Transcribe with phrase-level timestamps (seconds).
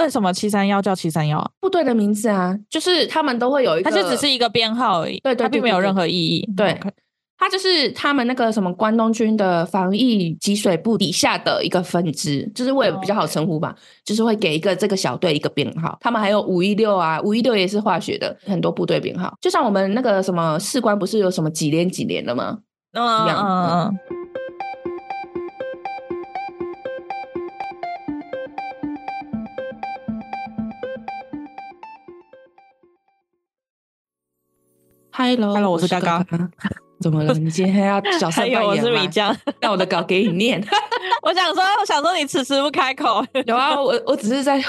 [0.00, 1.50] 为什么七三幺叫七三幺？
[1.60, 6.48] 部队的名字啊，就是他们都会有一个，它就只是一个编号而已，对对，对，对，对，它并没有任何意义。
[6.56, 6.78] 对。
[7.42, 13.74] 它就是他们那个什么关东军的防疫给水部底下的一个分支，就是为了比较好称呼吧，
[14.04, 15.96] 就是会给一个这个小队一个编号。
[16.02, 22.58] 他们还有五一六啊，五一六也是化学的很多部队编号，就像我们那个什么士官不是有什么几连几连的吗？
[22.92, 23.36] 嗯嗯
[23.70, 23.98] 嗯。
[35.12, 36.24] Hello，Hello，我是嘎嘎。
[37.00, 37.32] 怎么了？
[37.34, 38.66] 你今天要角色扮演吗？
[38.68, 40.62] 我是米浆， 那我的稿给你念。
[41.22, 43.24] 我想说，我想说你迟迟不开口。
[43.46, 44.62] 有啊，我我只是在。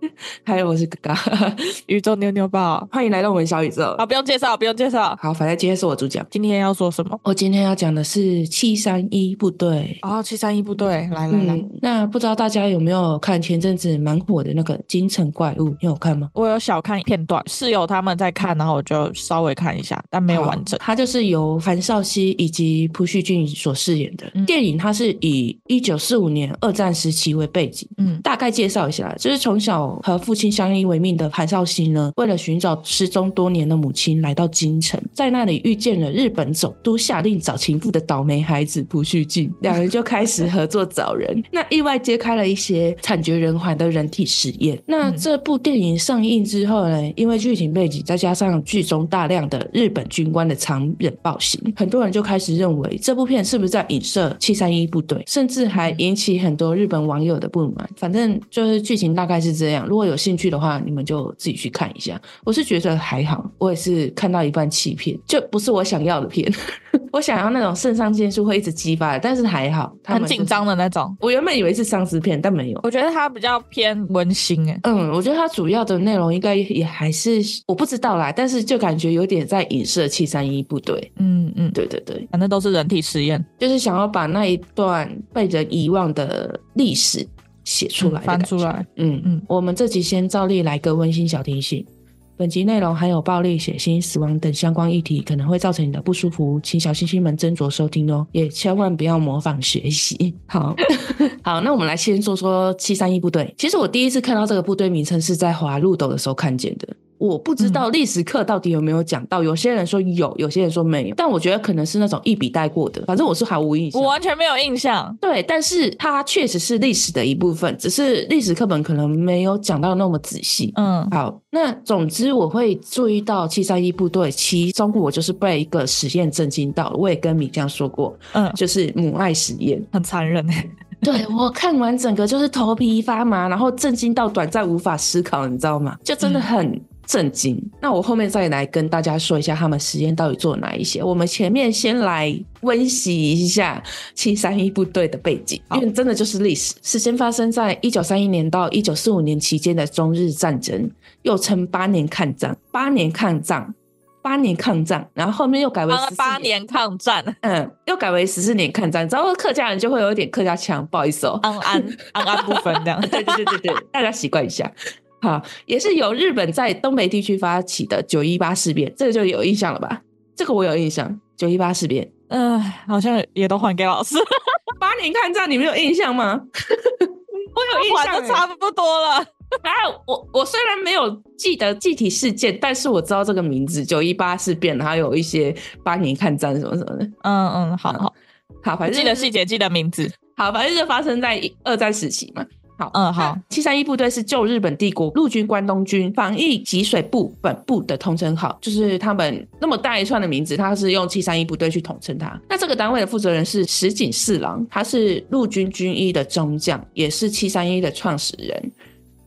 [0.44, 3.94] 还有，我是嘎嘎， 宇宙妞妞报，欢迎来到我们小宇宙。
[3.98, 5.16] 好，不用介绍，不用介绍。
[5.20, 6.24] 好，反正今天是我主讲。
[6.30, 7.18] 今天要说什么？
[7.24, 9.98] 我今天要讲的是七三一部队。
[10.02, 11.70] 哦，七三一部队，来来来、嗯。
[11.82, 15.70] 那不知道大家有没有看前阵子蛮火的那个《京城怪物》？
[15.80, 16.30] 你有看吗？
[16.34, 20.78] 我有小看片段，室友他们在看，然后我就稍微看一下，但没有完整。
[20.82, 24.76] 它就是由韩少熙以及朴叙俊所饰演的、嗯、电影。
[24.76, 27.88] 它是以一九四五年二战时期为背景。
[27.96, 30.68] 嗯，大概介绍一下，就是从小和父亲相。
[30.68, 41.42] 相依为命的韩少熙呢，为了寻找失踪多年的母亲，来到京城，在那里遇见了日本总督下令找情妇的倒霉孩子朴叙俊， 两人就开始合作找人。
[41.50, 44.78] 那意外揭开了一些惨绝人寰的人体实验。
[44.84, 57.88] 那这部电影上映之后呢，因为剧情背景再加上剧中大量的日本军官的残忍暴行，很多人就开始认为这部片是不是在影射七三一部队，甚至还引起很多日本网友的不满。
[57.96, 59.77] 反正就是剧情大概是这样。
[59.86, 62.20] 如果有兴趣的话，你们就自己去看一下。
[62.44, 66.52] 我是觉得还好，我也是看到一半弃片，就不是我想要的片。
[67.12, 71.14] 我想要那种肾上腺素会一直激发的，但是还好，很紧张的那种。
[71.20, 72.80] 我原本以为是丧尸片，但没有。
[72.82, 74.78] 我觉得它比较偏温馨诶。
[74.84, 81.12] 嗯，我觉得它主要的内容应该也还是我不知道啦，但是就感觉有点在影射七三一部队。
[81.18, 87.26] 嗯嗯，对对对，反正都是人体实验，就是想要把那一段被人遗忘的历史。
[87.68, 88.86] 写出来、嗯，翻出来。
[88.96, 91.84] 嗯嗯，我们这集先照例来个温馨小提醒：
[92.34, 100.34] 本集内容含有暴力、血腥、死亡等相关议题，可能会造成你的不舒服，请小星星们斟酌收听哦，也千万不要模仿学习。
[100.48, 100.74] 好
[101.44, 103.54] 好，那我们来先说说七三一部队。
[103.58, 106.88] 其实我第一次看到这个部队名称是在滑路斗的时候看见的。
[107.18, 115.16] 我不知道历史课到底有没有讲到，有些人说有，有些人说没有，但我觉得可能是那种一笔带过的，反正我是毫无印象，我完全没有印象。
[115.20, 120.72] 对，但是它确实是历史的一部分，只是历史课本可能没有讲到那么仔细。
[120.76, 130.70] 嗯，好，那总之我会注意到七三一部队，其中我就是被一个实验震惊到了，我也跟米酱说过，嗯，就是母爱实验，很残忍诶。
[131.00, 135.96] 对，我看完整个就是头皮发麻，然后震惊到短暂无法思考，你知道吗？
[136.04, 136.66] 就真的很。
[136.66, 137.58] 嗯震惊！
[137.80, 141.02] 那我后面再来跟大家说一下他们实验到底做了哪一些。
[141.02, 143.82] 我们前面先来温习一下
[144.14, 146.74] 七三一部队的背景，因为真的就是历史。
[146.82, 150.90] 事先发生在一九三一年到一九四五年期间的中日战争，
[151.22, 152.54] 又称八年抗战。
[152.70, 153.74] 八年抗战，
[154.20, 159.08] 八年抗战，然后后面又改为十八年抗战，嗯，又改为十四年抗战。
[159.08, 163.00] 然后客家人就会有一点客家腔，不好意思哦，安安安安不分这样。
[163.08, 164.70] 对对对对对，大家习惯一下。
[165.20, 170.02] 好，也是由日本在东北地区发起的九一八事变，这个就有印象了吧？
[170.36, 174.16] 这个我有印象，九一八事变，嗯、呃，好像也都还给老师。
[174.78, 176.40] 八年抗战，你们有印象吗？
[177.00, 179.26] 我有印象，都差不多了。
[179.64, 185.52] 然后我我虽然没有记得具体事件，但是我知道这个名字九一八事变，还有一些
[185.82, 187.04] 八年抗战什么什么的。
[187.22, 188.14] 嗯嗯，好好
[188.62, 190.08] 好，反正记得细节，记得名字。
[190.36, 192.44] 好，反正就发生在二战时期嘛。
[192.78, 193.36] 好，嗯，好。
[193.48, 202.40] 七三一部队是旧日本帝国陆军关东军防疫给水部本部的通称号，就是他们那么大一串的名字，他是用七三一部队去统称它。
[202.48, 208.72] 那这个单位的负责人是石井四郎，他是陆军军医的中将，也是七三一的创始人。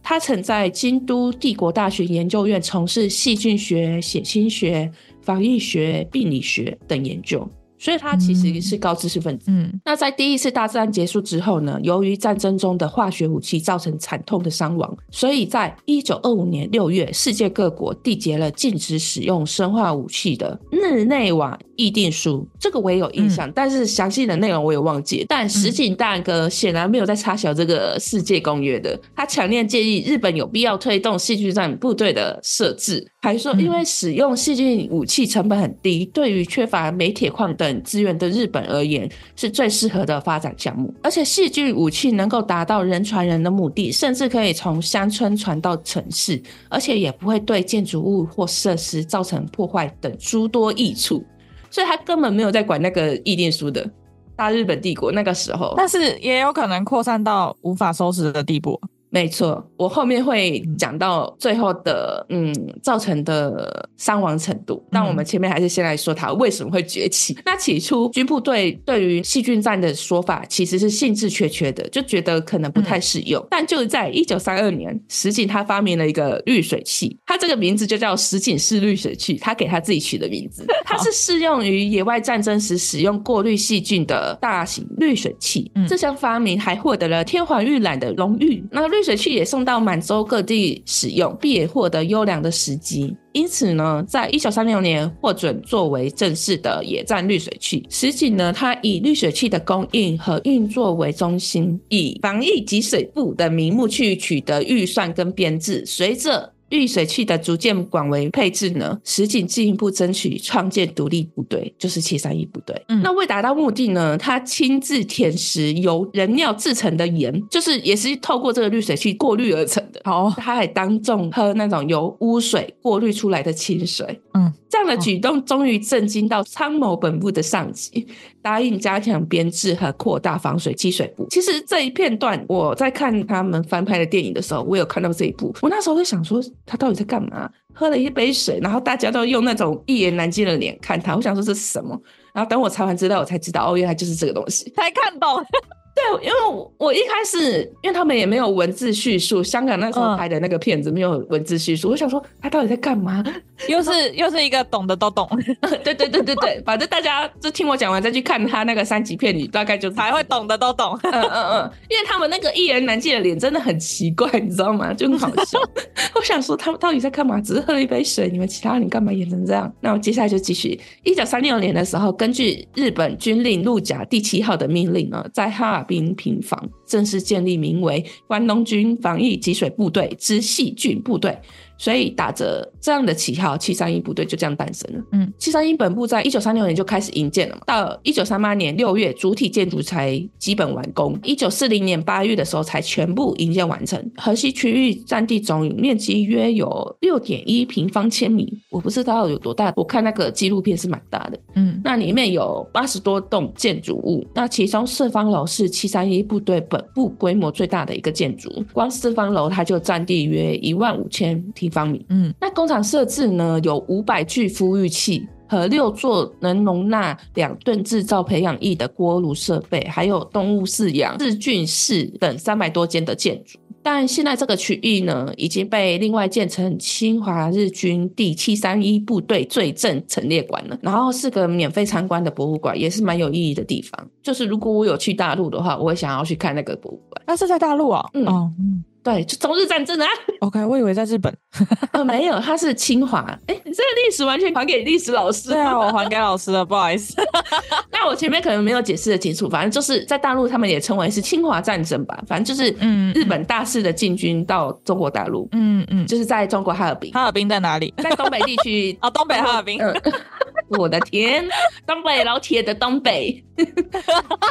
[0.01, 4.89] 他曾在京都帝国大学研究院从事细菌学、血清学、
[5.21, 7.47] 防疫学、病理学等研究。
[7.81, 9.45] 所以他其实是高知识分子。
[9.49, 25.25] 嗯，嗯，那在第一次大战结束之后呢，由于战争中的化学武器造成惨痛的伤亡，所以在一九二五年六月，世界各国缔结了禁止使用生化武器的日内瓦议定书，这个我也有印象，嗯、但是详细的内容我也忘记。
[25.27, 51.23] 但石井大哥显然没有在插小这个世界公约的，他强烈建议日本有必要推动细菌战部队的设置，还说因为使用细菌武器成本很低，对于缺乏煤铁矿等资源的日本而言是最适合的发展项目，而且细菌武器能够达到人传人的目的，甚至可以从乡村传到城市，而且也不会对建筑物或设施造成破坏等诸多益处，
[51.69, 53.87] 所以他根本没有在管那个议定书的
[54.35, 58.81] 大日本帝国那个时候，但是也有可能扩散到无法收拾的地步。
[59.13, 64.81] 没错，我后面会讲到最后的，嗯，造成的伤亡程度。
[64.89, 67.37] 但我们前面还是先来说它为什么会崛起。
[67.45, 73.41] 那起初军部队对于细菌战的说法其实是兴致缺缺的，就觉得可能不太适用。
[73.43, 80.65] 嗯、但就在一九三二年，石井他发明了一个滤水器，他这个名字就叫石井式滤水器，他给他自己取的名字。
[80.85, 85.71] 它是适用于野外战争时使用过滤细菌的大型滤水器。
[85.75, 88.63] 嗯、这项发明还获得了天皇御览的荣誉。
[88.71, 93.15] 那滤滤水器也送到满洲各地使用，并也获得优良的时机。
[93.31, 97.83] 因此呢，在一九三六年获准作为正式的野战滤水器。
[97.89, 105.83] 实际呢，它以滤水器的供应和运作为中心，以防疫及水部的名目去取得预算跟编制。
[105.83, 112.83] 随着滤水器的逐渐广为配置呢，石井进一步争取创建独立部队，就是七三一部队。
[112.87, 120.01] 嗯，那为达到目的呢，他亲自舔食由人尿制成的盐，就是也是透过这个滤水器过滤而成的。
[120.03, 124.19] 好，他还当众喝那种由污水过滤出来的清水。
[124.33, 124.51] 嗯。
[124.71, 128.07] 这样的举动终于震惊到参谋本部的上级，
[128.41, 131.27] 答应加强编制和扩大防水积水部。
[131.29, 135.55] 其实这一片段我在看他们翻拍的电影的时候，我有看到这一部。
[135.61, 137.49] 我那时候就想说，他到底在干嘛？
[137.73, 141.15] 喝了一杯水，然后大家都用那种一言难尽的脸看他。
[141.15, 141.99] 我想说这是什么？
[142.33, 144.69] 然后等我查完资料，我才知道哦，原来就是这个东西。
[144.75, 145.29] 才看懂。
[145.93, 153.23] 对，因为我我一开始，因为他们也没有文字叙述，香港那时候拍的那个片子没有文字叙述，嗯、我想说他到底在干嘛？
[153.67, 155.27] 又是又是一个懂的都懂，
[155.83, 160.97] 对对对对对，反正大家就听我讲完再去看他那个三级片，你大概就才会懂的都懂。
[161.03, 164.93] 嗯嗯嗯，因为他们那个一言难尽的脸真的很奇怪，你知道吗？
[164.93, 165.59] 就很好笑。
[166.15, 167.39] 我想说他们到底在干嘛？
[167.41, 169.71] 只是喝了一杯水，你们其他人干嘛演成这样？
[169.81, 170.79] 那我接下来就继续。
[171.03, 181.37] 一九三六年的时候，根据日本军令鹿甲第七号的命令呢，在哈兵平房正式建立名为关东军防疫给水部队之细菌部队。
[181.81, 185.03] 所以打着这样的旗号，七三一部队就这样诞生了。
[185.13, 193.99] 嗯，七三一本部在一九三六年就开始营建了嘛，到一九三八年六月，主体建筑才基本完工，一九四零年八月的时候才全部营建完成。
[194.15, 201.39] 河西区域占地总面积约有六点一平方千米，我不知道有多大，我看那个纪录片是蛮大的。
[201.55, 223.57] 嗯，那里面有八十多栋建筑物，那其中四方楼是七三一部队本部规模最大的一个建筑，光四方楼它就占地约一万五千平方米，嗯，那工厂设置呢，有五百具孵育器和六座能容纳两吨制造培养液的锅炉设备，还有动物饲养治菌室等三百多间的建筑。
[223.83, 234.07] 但现在这个区域呢，已经被另外建成侵华日军第七三一部队罪证陈列馆了，然后是个免费参观的博物馆，也是蛮有意义的地方。
[234.21, 237.23] 就是如果我有去大陆的话，我会想要去看那个博物馆。
[237.25, 238.07] 那是在大陆啊？
[238.13, 238.23] 嗯。
[238.27, 238.53] 哦
[239.03, 240.07] 对，就中日战争啊。
[240.41, 241.35] OK，我以为在日本。
[241.91, 243.19] 呃，没有，他是清华。
[243.47, 245.49] 哎，这个历史完全还给历史老师。
[245.49, 247.15] 对啊，我还给老师了，不好意思。
[247.91, 252.21] 那我前面可能没有解释的清楚，反正就是在大陆，他们也称为是清华战争吧。
[252.27, 255.47] 反正就是，嗯，日本大肆的进军到中国大陆。
[255.51, 257.11] 嗯嗯，就是在中国哈尔滨。
[257.11, 257.93] 哈尔滨在哪里？
[257.97, 258.97] 在东北地区。
[259.01, 259.81] 哦，东北哈尔滨。
[259.81, 259.93] 嗯
[260.77, 261.45] 我的天，
[261.85, 263.43] 东北老铁的东北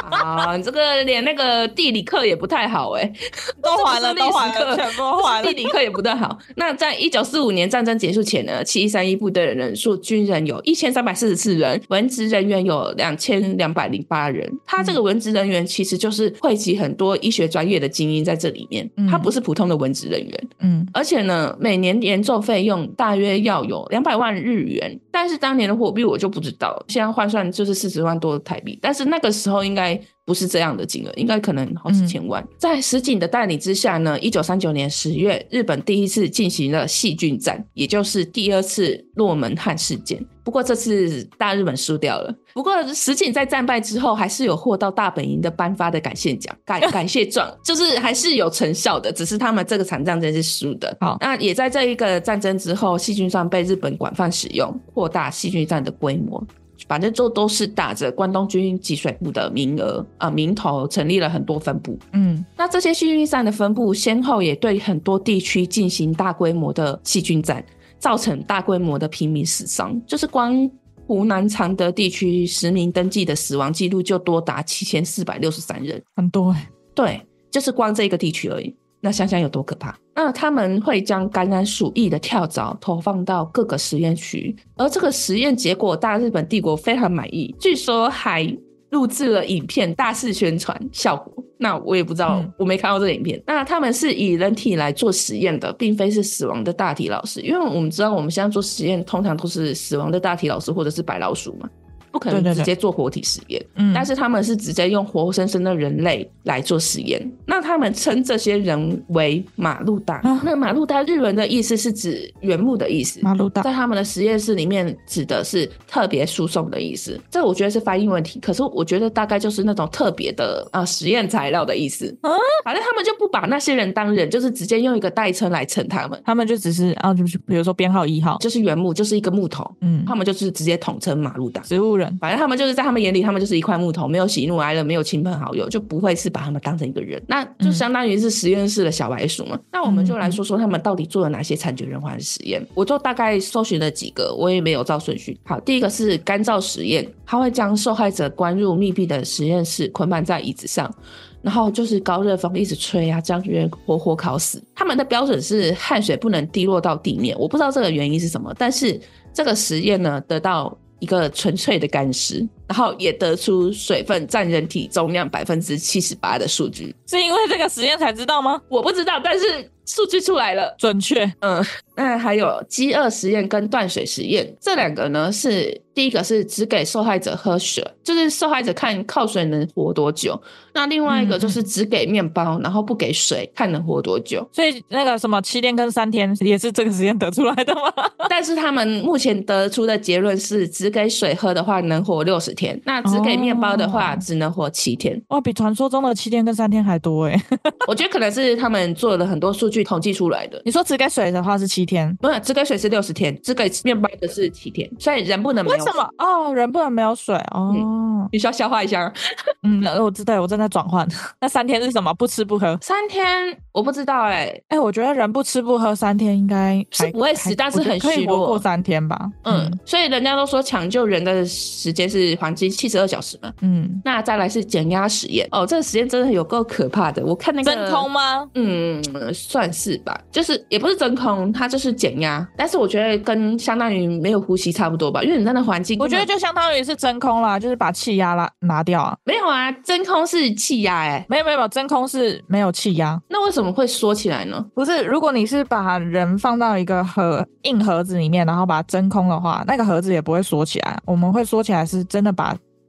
[0.09, 3.13] 啊，你这个连那个地理课也不太好哎、欸，
[3.61, 6.37] 都还了，都还了，全部还了，地理课也不太好。
[6.55, 14.47] 那在一九四五年战争结束前呢，七一三一部队的人数，军人有一千三百四十四人，文职人员有两千两百零八人。
[14.65, 20.49] 他这个文职人员其实就是汇集很多医学专业的精英在这里面，他不是普通的文职人员。
[20.59, 26.01] 嗯，而且呢，每年研究费用大约要有两百万日元，但是当年的货币。
[26.11, 29.99] 我就不知道，现在换算就是四十万多台币，但是那个时候应该。
[30.31, 32.41] 不是这样的金额，应该可能好几千万。
[32.41, 40.25] 嗯、在石井的带领之下呢，一九三九年十月，日本第一次进行了细菌战，也就是第二次洛门汉事件。
[40.41, 42.33] 不过这次大日本输掉了。
[42.53, 49.11] 不过石井在战败之后，还是有获到大本营的颁发的感谢奖、感 感谢状，就是还是有成效的。
[49.11, 50.95] 只是他们这个场战争是输的。
[51.01, 56.41] 好，那也在这一个战争之后，细菌战被日本广泛使用，扩大细菌战的规模。
[56.87, 61.97] 反正就都是打着关东军给水部的名额啊、呃、名头，成立了很多分部。
[62.13, 67.63] 嗯，那这些细菌战的分部，先后也对很多地区进行大规模的细菌战。
[68.01, 70.67] 造成大规模的平民死伤，就是光
[71.05, 76.67] 湖南常德地区实名登记的死亡记录就多达七千四百六十三人，很多哎。
[76.95, 77.21] 对，
[77.51, 78.75] 就是光这个地区而已。
[79.01, 79.93] 那想想有多可怕？
[80.15, 88.55] 那他们会将感染鼠疫的跳蚤投放到各个实验区，而这个实验结果大日本帝国非常满意，据说还。
[88.91, 91.31] 录制了影片，大肆宣传效果。
[91.57, 93.41] 那我也不知道，嗯、我没看到这个影片。
[93.47, 101.69] 那他们是以人体来做实验的，并非是死亡的大体老师，因为我们知道我们现在做实验通常都是死亡的大体老师或者是白老鼠嘛。
[102.11, 107.31] 不可能直接做活体实验，嗯，但是他们是直接用活生生的人类来做实验。
[107.45, 110.15] 那他们称这些人为马路大。
[110.17, 113.21] 啊、那马路大日文的意思是指原木的意思。
[113.21, 117.17] 马路大在他们的实验室里面指的是特别输送的意思。
[117.29, 122.07] 这我觉得是翻译问题，可是我觉得大概就是那种特别的啊实验材料的意思。
[122.21, 122.29] 啊，
[122.65, 126.21] 反正他们就不把那些人当人，就是直接用一个代称来称他们。
[126.25, 129.69] 他们就只是啊，就是比如说编号一号，就是原木，就是一个木头。
[129.79, 131.61] 嗯，他们就是直接统称马路大。
[131.61, 132.00] 植物。
[132.19, 139.55] 反正他们就是在他们眼里，他们就是一块木头，没有喜怒哀乐，没有亲朋好友，就不会是把他们当成一个人，那就相当于是实验室的小白鼠嘛。
[139.55, 142.65] 嗯、那我们就来说说他们到底做了哪些惨绝人寰的实验。
[142.73, 145.39] 我就大概搜寻了几个，我也没有照顺序。
[145.43, 150.93] 好，第一个是干燥实验，他会将受害者关入密闭的实验室，捆绑在椅子上，
[151.41, 154.63] 然后就是高热风一直吹啊，将人活活烤死。
[154.75, 158.99] 他们的标准是汗水不能滴落到地面，我不知道这个原因是什么，但是
[159.33, 160.77] 这个实验呢，得到。
[161.01, 168.61] 一个纯粹的干尸，然后也得出水分占人体重量百分之七十八的数据，是因为这个实验才知道吗？
[168.69, 171.29] 我不知道，但是数据出来了，准确。
[171.41, 171.61] 嗯，
[171.97, 175.81] 那还有饥饿实验跟断水实验，这两个呢是。
[175.93, 180.41] 第一个是只给受害者喝水，就是受害者看靠水能活多久。
[180.73, 184.49] 那另外一个就是只给面包，然后不给水，看能活多久。
[184.53, 187.91] 所以那个什么七天跟三天也是这个实验得出来的吗？
[188.29, 195.19] 但是他们目前得出的结论是，只给水喝的话能活六十天，那只给面包的话只能活七天。
[195.29, 197.41] 哇，比传说中的七天跟三天还多哎！
[197.87, 200.61] 我觉得可能是他们做了很多数据统计出来的。
[200.65, 205.77] 你说只给水的话是七天，不是只给水是六十天，只给面包的是七天，所以人不能没有。
[205.77, 206.09] 为什么？
[206.17, 207.73] 哦，人不能没有水哦。
[207.75, 209.11] 嗯、你需要消化一下。
[209.63, 211.07] 嗯，我知道，我正在转换。
[211.39, 212.13] 那三天是什么？
[212.13, 212.77] 不吃不喝。
[212.81, 213.25] 三天
[213.71, 214.63] 我不知道哎、欸。
[214.69, 218.47] 哎、欸，我觉得人不吃不喝三天应该是不会死，但是很虚弱。
[218.47, 219.29] 过三天吧。
[219.43, 223.49] 嗯，嗯，所以人家都说抢救人的时间是黄金七十二小时嘛。
[223.61, 225.47] 嗯，那再来是减压实验。
[225.51, 227.25] 哦，这个实验真的有够可怕的。
[227.25, 228.45] 我看那个真空吗？
[228.55, 229.01] 嗯，
[229.33, 230.19] 算是吧。
[230.29, 232.45] 就是也不是真空，它就是减压。
[232.57, 235.97] 但是我觉得跟相当于没有呼吸差不多吧，因为你在那环境。
[235.97, 239.15] 我觉得就相当于是真空啦，就是把气压拉拿掉啊。
[239.23, 243.17] 没有啊，真空是气压哎，没有没有没有，真空是没有气压。
[243.29, 244.65] 那为什么会缩起来呢？
[244.75, 250.99] 不是，如果你是把人放到一个盒硬盒子里面，然后把它真空的话，那个盒子也不会缩起来。
[251.05, 252.40] 我们会缩起来是真的把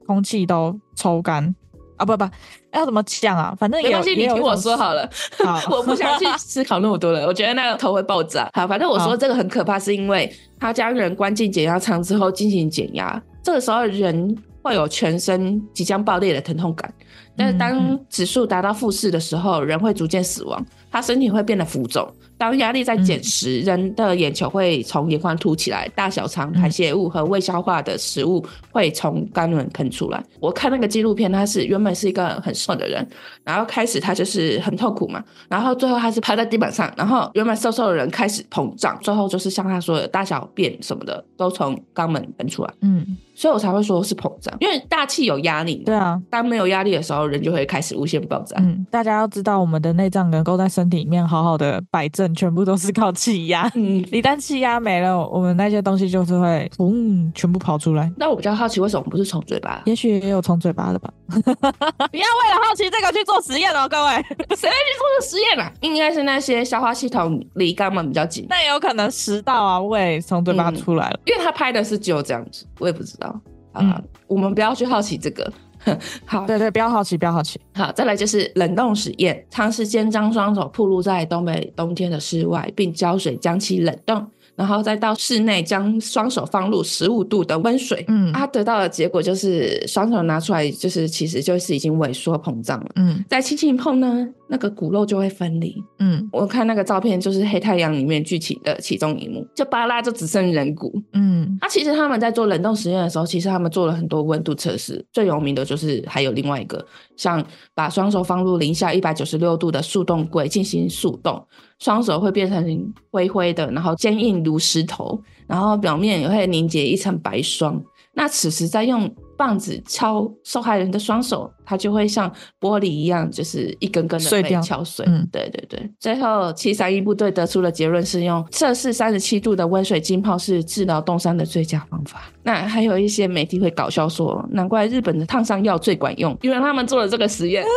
[0.05, 1.55] 空气都抽干
[1.97, 2.05] 啊！
[2.05, 2.27] 不不，
[2.73, 3.55] 要怎么讲啊？
[3.57, 5.09] 反正也没关系，你听我说好了。
[5.45, 8.49] 好， 我不想去思考那么多了， 我觉得那个头会爆炸。
[8.53, 13.21] 好，反正我说这个很可怕，是因为他将人关进减压舱之后进行减压。
[13.43, 16.93] 这个时候人会有全身即将爆裂的疼痛感，
[17.35, 22.07] 但是当指数达到负四的时候，人会逐渐死亡，他身体会变得浮肿。
[22.35, 30.21] 当压力在减时，嗯、人的眼球会从眼眶凸起来，大小肠排泄物和未消化的食物会从肛门喷出来。
[30.39, 33.07] 我看那个纪录片，他是原本是一个很瘦的人，
[33.43, 42.73] 然后开始他就是很痛苦嘛，然后最后他是趴在地板上，然后原本瘦瘦的人开始膨胀，最后就是像他说的大小便什么的都从肛门喷出来。
[42.81, 43.17] 嗯。
[43.35, 45.77] 所以我才会说是膨胀，因为大气有压力。
[45.77, 48.55] 对啊，当没有压力的时候，人就会开始无限爆炸。
[48.59, 53.69] 嗯，大家要知道，我们的内脏能够在身体里面好好的摆正，全部都是靠气压。
[53.75, 58.11] 嗯，一旦气压没了，我们那些东西就是会嗯，全部跑出来。
[58.17, 59.81] 那我比较好奇，为什么不是从嘴巴？
[59.85, 61.11] 也许也有从嘴巴的吧。
[61.33, 64.11] 不要为了好奇这个去做实验哦，各位，
[64.55, 65.71] 谁会去做这实验啊？
[65.81, 68.45] 应该是那些消化系统离肛门比较近。
[68.49, 71.19] 那也有可能食道啊，胃从嘴巴出来了。
[71.25, 73.27] 因为他拍的是只有这样子，我也不知道。
[73.71, 75.51] 啊，嗯、我们不要去好奇这个。
[76.25, 77.59] 好，对对，不要好奇，不要好奇。
[77.73, 84.25] 好，再来就是冷冻实验，尝试先将双手暴露在东北冬天的室外，并浇水将其冷冻。
[84.55, 106.85] 然后再到室内，将双手放入十五度的温水，嗯，他得到的结果就是双手拿出来，就是其实就是已经萎缩膨胀了，嗯，再轻轻碰呢，那个骨肉就会分离，嗯，我看那个照片就是《黑太阳》里面剧情的其中一幕，就巴拉就只剩人骨，嗯，那、啊、其实他们在做冷冻实验的时候，其实他们做了很多温度测试，最有名的就是还有另外一个，
[107.17, 107.43] 像
[107.73, 111.43] 把双手放入零下一百九十六度的速冻柜进行速冻。
[111.83, 117.83] 双手会变成灰灰的，然后坚硬如石头，然后表面也会凝结一层白霜。
[118.13, 125.05] 那此时再用棒子敲受害人的双手，它就会像玻璃一样，就是一根根的被敲碎。
[125.07, 125.91] 嗯，对对对。
[125.99, 132.23] 最后，七三一部队得出的结论是用摄氏三十七度的温水浸泡是治疗冻伤的最佳方法。
[132.43, 137.63] 那还有一些媒体会搞笑说，难怪日本的烫伤药最管用，因为他们做了这个实验。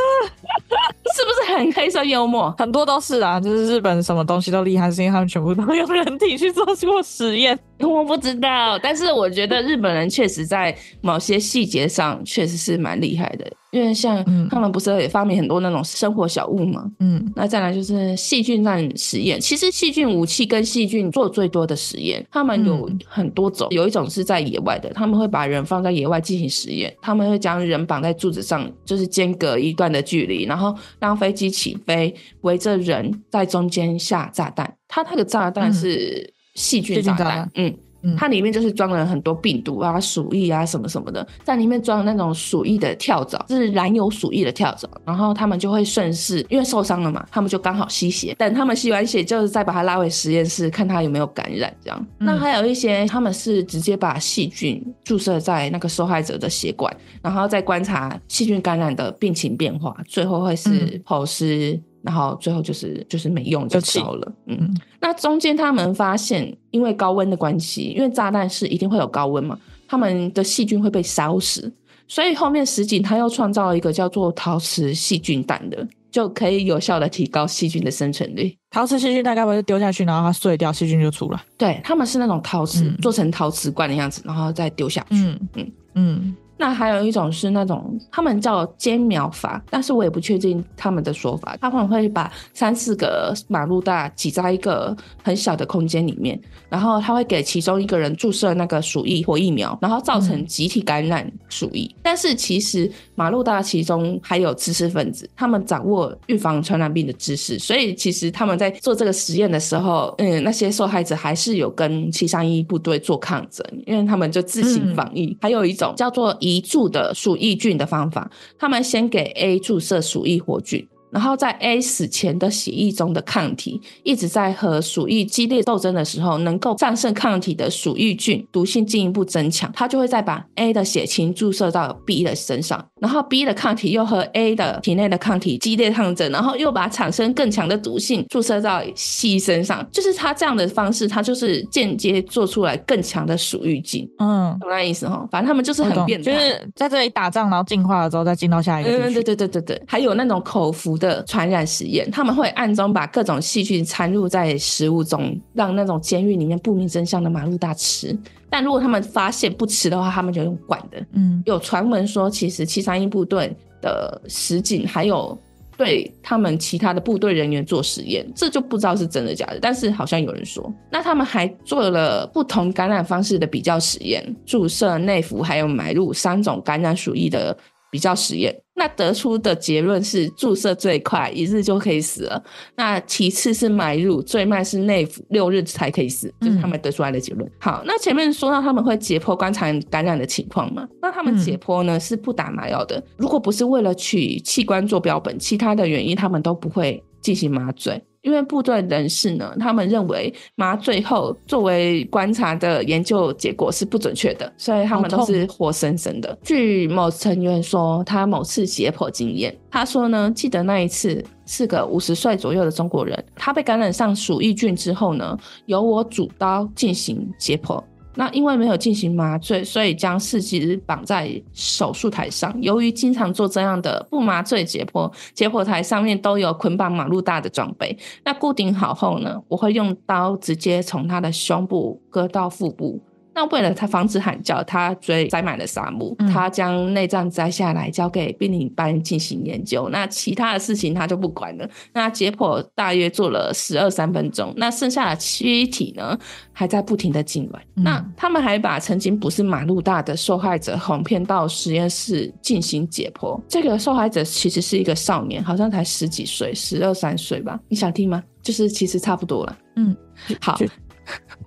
[1.14, 2.54] 是不是很黑色幽默？
[2.58, 7.58] 很多都是啊，就是日本什么东西都厉害，是因为他们全部都用人体去做过实验。
[7.86, 13.50] 我不知道，但是我觉得日本人确实在某些细节上确实是蛮厉害的。
[13.72, 19.38] 因为像他们不是也发明很多那种生活小物嘛，嗯，那再来就是细菌战实验。
[19.38, 23.68] 其实细菌武器跟细菌做最多的实验，他们有很多种。
[23.70, 34.72] 有一种是在野外的，他们会把人放在野外进行实验，他们会将人绑在柱子上，就是间隔一段的距离，然后让飞机起飞，围着人在中间下炸弹。
[34.88, 37.72] 它那个炸弹是细菌炸弹，嗯。
[38.16, 52.06] 它里面就是装了很多病毒啊、鼠疫啊什么什么的，在里面装了那种鼠疫的跳蚤，就是染有鼠疫的跳蚤，然后他们就会顺势，因为受伤了嘛，他们就刚好吸血，等他们吸完血，就是再把它拉回实验室，看它有没有感染这样。
[52.20, 61.80] 嗯、那还有一些他们是直接把细菌注射在那个受害者的血管，然后再观察细菌感染的病情变化，最后会是剖尸。
[62.06, 69.58] 然后最后就是就是没用就烧了，嗯，嗯，那中间他们发现，因为高温的关系，因为炸弹是一定会有高温嘛，
[69.88, 71.70] 他们的细菌会被烧死，
[72.06, 78.56] 所以后面石井他又创造了一个叫做陶瓷细菌弹的，就可以有效的提高细菌的生存率。
[78.70, 81.42] 陶瓷细菌大概会丢下去，然后它碎掉，细菌就出来。
[81.58, 85.16] 对，他们是那种陶瓷、嗯、做成陶瓷罐的样子，然后再丢下去。
[85.16, 85.72] 嗯嗯嗯。
[85.94, 91.56] 嗯那还有一种是那种他们叫间苗法，但是我也不确定他们的说法。
[91.60, 101.84] 他们会把三四个马路大挤在一个很小的空间里面，然后他会给其中一个人注射那个鼠疫或疫苗，然后造成集体感染鼠疫。
[101.94, 115.26] 嗯、但是其实马路大其中还有知识分子，他们掌握预防传染病的知识，所以其实他们在做这个实验的时候，嗯，那些受害者还是有跟七三一部队做抗争，因为他们就自行防疫。
[115.26, 116.34] 嗯、还有一种叫做。
[116.46, 120.86] 移注的鼠疫菌的方法，他们先给 A 注射鼠疫活菌。
[121.10, 144.06] 然后在 A 死前的血液中的抗体，一直在和鼠疫激烈斗争的时候，能够战胜抗体的鼠疫菌毒性进一步增强，它就会再把 A 的血清注射到 B 的身上，然后 B 的抗体又和 A 的体内的抗体激烈抗争，然后又把产生更强的毒性注射到 C 身上，就是它这样的方式，它就是间接做出来更强的鼠疫菌。
[144.18, 145.26] 嗯，懂那意思哈？
[145.30, 148.90] 反正他们就是很变态，就是在这里打仗，然后进化了之后再进到下一个。
[148.90, 150.95] 对对对对对对，还有那种口服。
[150.96, 158.16] 的传染实验，他们会暗中把各种细菌掺入在食物中，让那种监狱里面不明真相的马路大吃。
[158.48, 161.04] 但如果他们发现不吃的话，他们就用管的。
[161.12, 165.36] 嗯，有传闻说，其实七三一部队的实景还有
[165.76, 169.58] 对他们其他的部队人员做实验，这就不知道是真的假的。
[169.60, 177.56] 但是好像有人说，那他们还做了不同感染方式的比较实验，注射、内服还有埋入三种感染鼠疫的。
[177.96, 182.44] 比较实验，那得出的结论是注射最快一日就可以死了，
[182.76, 187.48] 那其次是埋入，最慢是内服六日才可以死，就是他们得出来的结论。
[187.48, 190.86] 嗯、好，那前面说到他们会解剖观察感染的情况嘛？
[191.00, 198.04] 那他们解剖呢、嗯、是不打麻药的，如果不是为了取器官做标本，其他的原因他们都不会进行麻醉。
[198.26, 206.36] 因为部队人士呢，他们认为麻醉后作为观察的研究结果是不准确的，所以他们都是活生生的。
[206.42, 217.80] 据某成员说，他某次解剖经验，他说呢，记得那一次是个五十岁左右的中国人，他被感染上鼠疫菌之后呢，由我主刀进行解剖。
[218.16, 222.54] 那因为没有进行麻醉，所以将四肢绑在手术台上。
[222.60, 227.96] 由于经常做这样的不麻醉解剖，解剖台上面都有捆绑马路大的装备。
[228.24, 233.00] 那固定好后呢，我会用刀直接从他的胸部割到腹部。
[233.36, 239.90] 那为了他防止喊叫，他追塞满了沙漠，嗯、他将内脏摘下来交给病理班进行研究。
[239.90, 241.68] 那其他的事情他就不管了。
[241.92, 246.18] 那解剖大约做了十二三分钟，那剩下的躯体呢
[246.50, 247.58] 还在不停的痉挛。
[247.74, 253.38] 嗯、那他们还把曾经不是马路大的受害者哄骗到实验室进行解剖。
[253.46, 257.60] 这个受害者其实是一个少年，好像才十几岁，十二三岁吧？
[257.68, 258.22] 你想听吗？
[258.40, 259.58] 就是其实差不多了。
[259.74, 259.94] 嗯，
[260.40, 260.58] 好。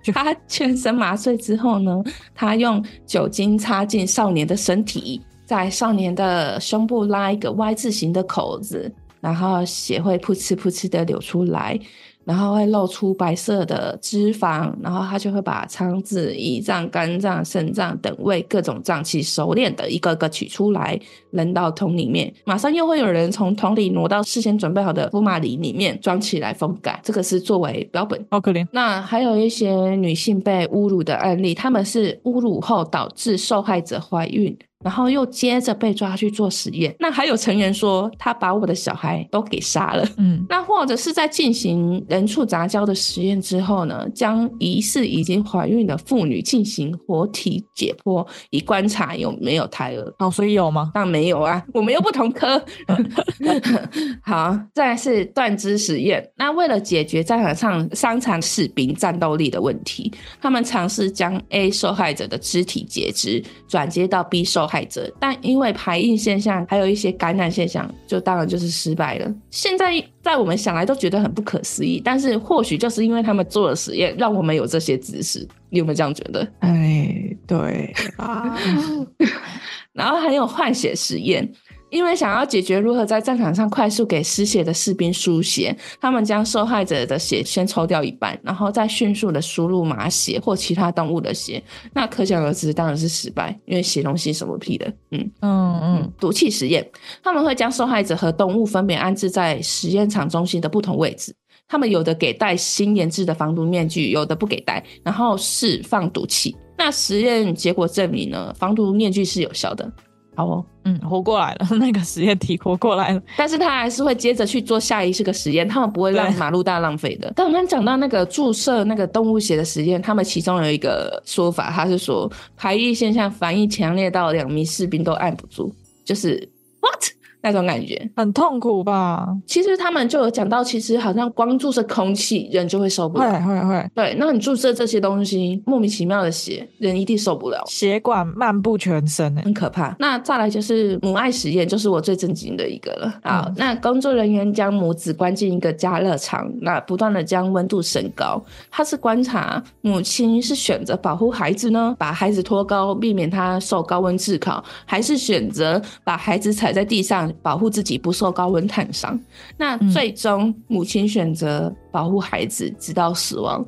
[0.12, 2.02] 他全身麻醉之后呢，
[2.34, 11.78] 他用酒精擦进少年的身体，在少年的胸部拉一个 Y 字形的口子，然后血会噗嗤噗嗤的流出来。
[12.24, 22.32] 然后会露出白色的脂肪，然后它就会把肠子、胰脏、肝脏、肾脏等胃各种脏器熟练的一个个取出来，扔到桶里面。
[22.44, 27.00] 马上又会有人从桶里挪到事先准备好的福马林里面装起来封盖。
[27.02, 28.24] 这个是作为标本。
[28.30, 28.66] 好可怜。
[28.72, 34.56] 那还有一些女性被侮辱的案例，他们是侮辱后导致受害者怀孕。
[34.82, 36.94] 然后又接着被抓去做实验。
[36.98, 40.08] 那还有成员说，他把我的小孩都给杀了。
[40.16, 50.14] 嗯，那或者是在进行人畜杂交的实验之后呢，将疑似已经怀孕的妇女进行活体解剖，以观察有没有胎儿。
[50.18, 50.90] 哦，所以有吗？
[50.94, 52.62] 当然没有啊，我们又不同科。
[54.24, 56.26] 好，再来是断肢实验。
[56.36, 64.69] 那为了解决战场上伤残士兵战斗力的问题，他们尝试将 A 受害者的肢体截肢，转接到 B 受。
[64.70, 69.34] 害者，但因为排印现象，还有一些感染现象，就当然就是失败了。
[69.50, 75.46] 现在在我们想来都觉得很不可思议，但是或许就是因为他们做了实验，让我们有这些知识。
[75.70, 76.46] 你有没有这样觉得？
[76.60, 78.56] 哎，对啊。
[79.92, 81.52] 然后还有换血实验。
[81.90, 91.62] 因为想要解决如何在战场上快速给失血的士兵输血，他们将受害者的血先抽掉一半，然后再迅速的输入马血或其他动物的血。
[91.92, 94.86] 那可想而知，当然是失败，因为血东西什么屁的。
[95.10, 96.12] 嗯嗯嗯。
[96.18, 96.86] 毒气实验，
[97.22, 101.34] 他们会将受害者和动物分别安置在实验场中心的不同位置。
[101.68, 106.56] 他们有的给戴新研制的防毒面具，有的不给戴，然后释放毒气。
[106.76, 109.90] 那实验结果证明呢，防毒面具是有效的。
[110.40, 117.28] 好哦，嗯，活过来了， 那个实验体活过来了，但是他还是会接着去做下一个实验，他们不会让马路大浪费的。
[117.28, 125.70] 对但我们讲到那个注射那个动物血的实验，他们其中有一个说法，他是说排异现象反应强烈到两名士兵都按不住，
[126.04, 126.48] 就是
[126.80, 127.04] what？
[127.42, 129.26] 那种感觉很痛苦吧？
[129.46, 133.32] 其实他们就有讲到，其实好像光注射空气，人就会受不了。
[133.32, 133.90] 会会会。
[133.94, 137.62] 对，那你注射这些东西，莫名其妙的血，人一定受不了。
[137.66, 139.96] 血管漫步全身，很可怕。
[139.98, 143.14] 那再来就是母爱实验，就是我最震惊的一个了。
[143.22, 148.42] 好，嗯、那工作人员将母子关进一个加热舱，那不断的将温度升高。
[148.70, 157.29] 他是观察母亲是选择保护孩子呢，把孩子托高，避免他受高温炙烤，还是选择把孩子踩在地上。
[157.42, 159.18] 保护自己不受高温烫伤，
[159.56, 163.64] 那最终母亲选择保护孩子直到死亡。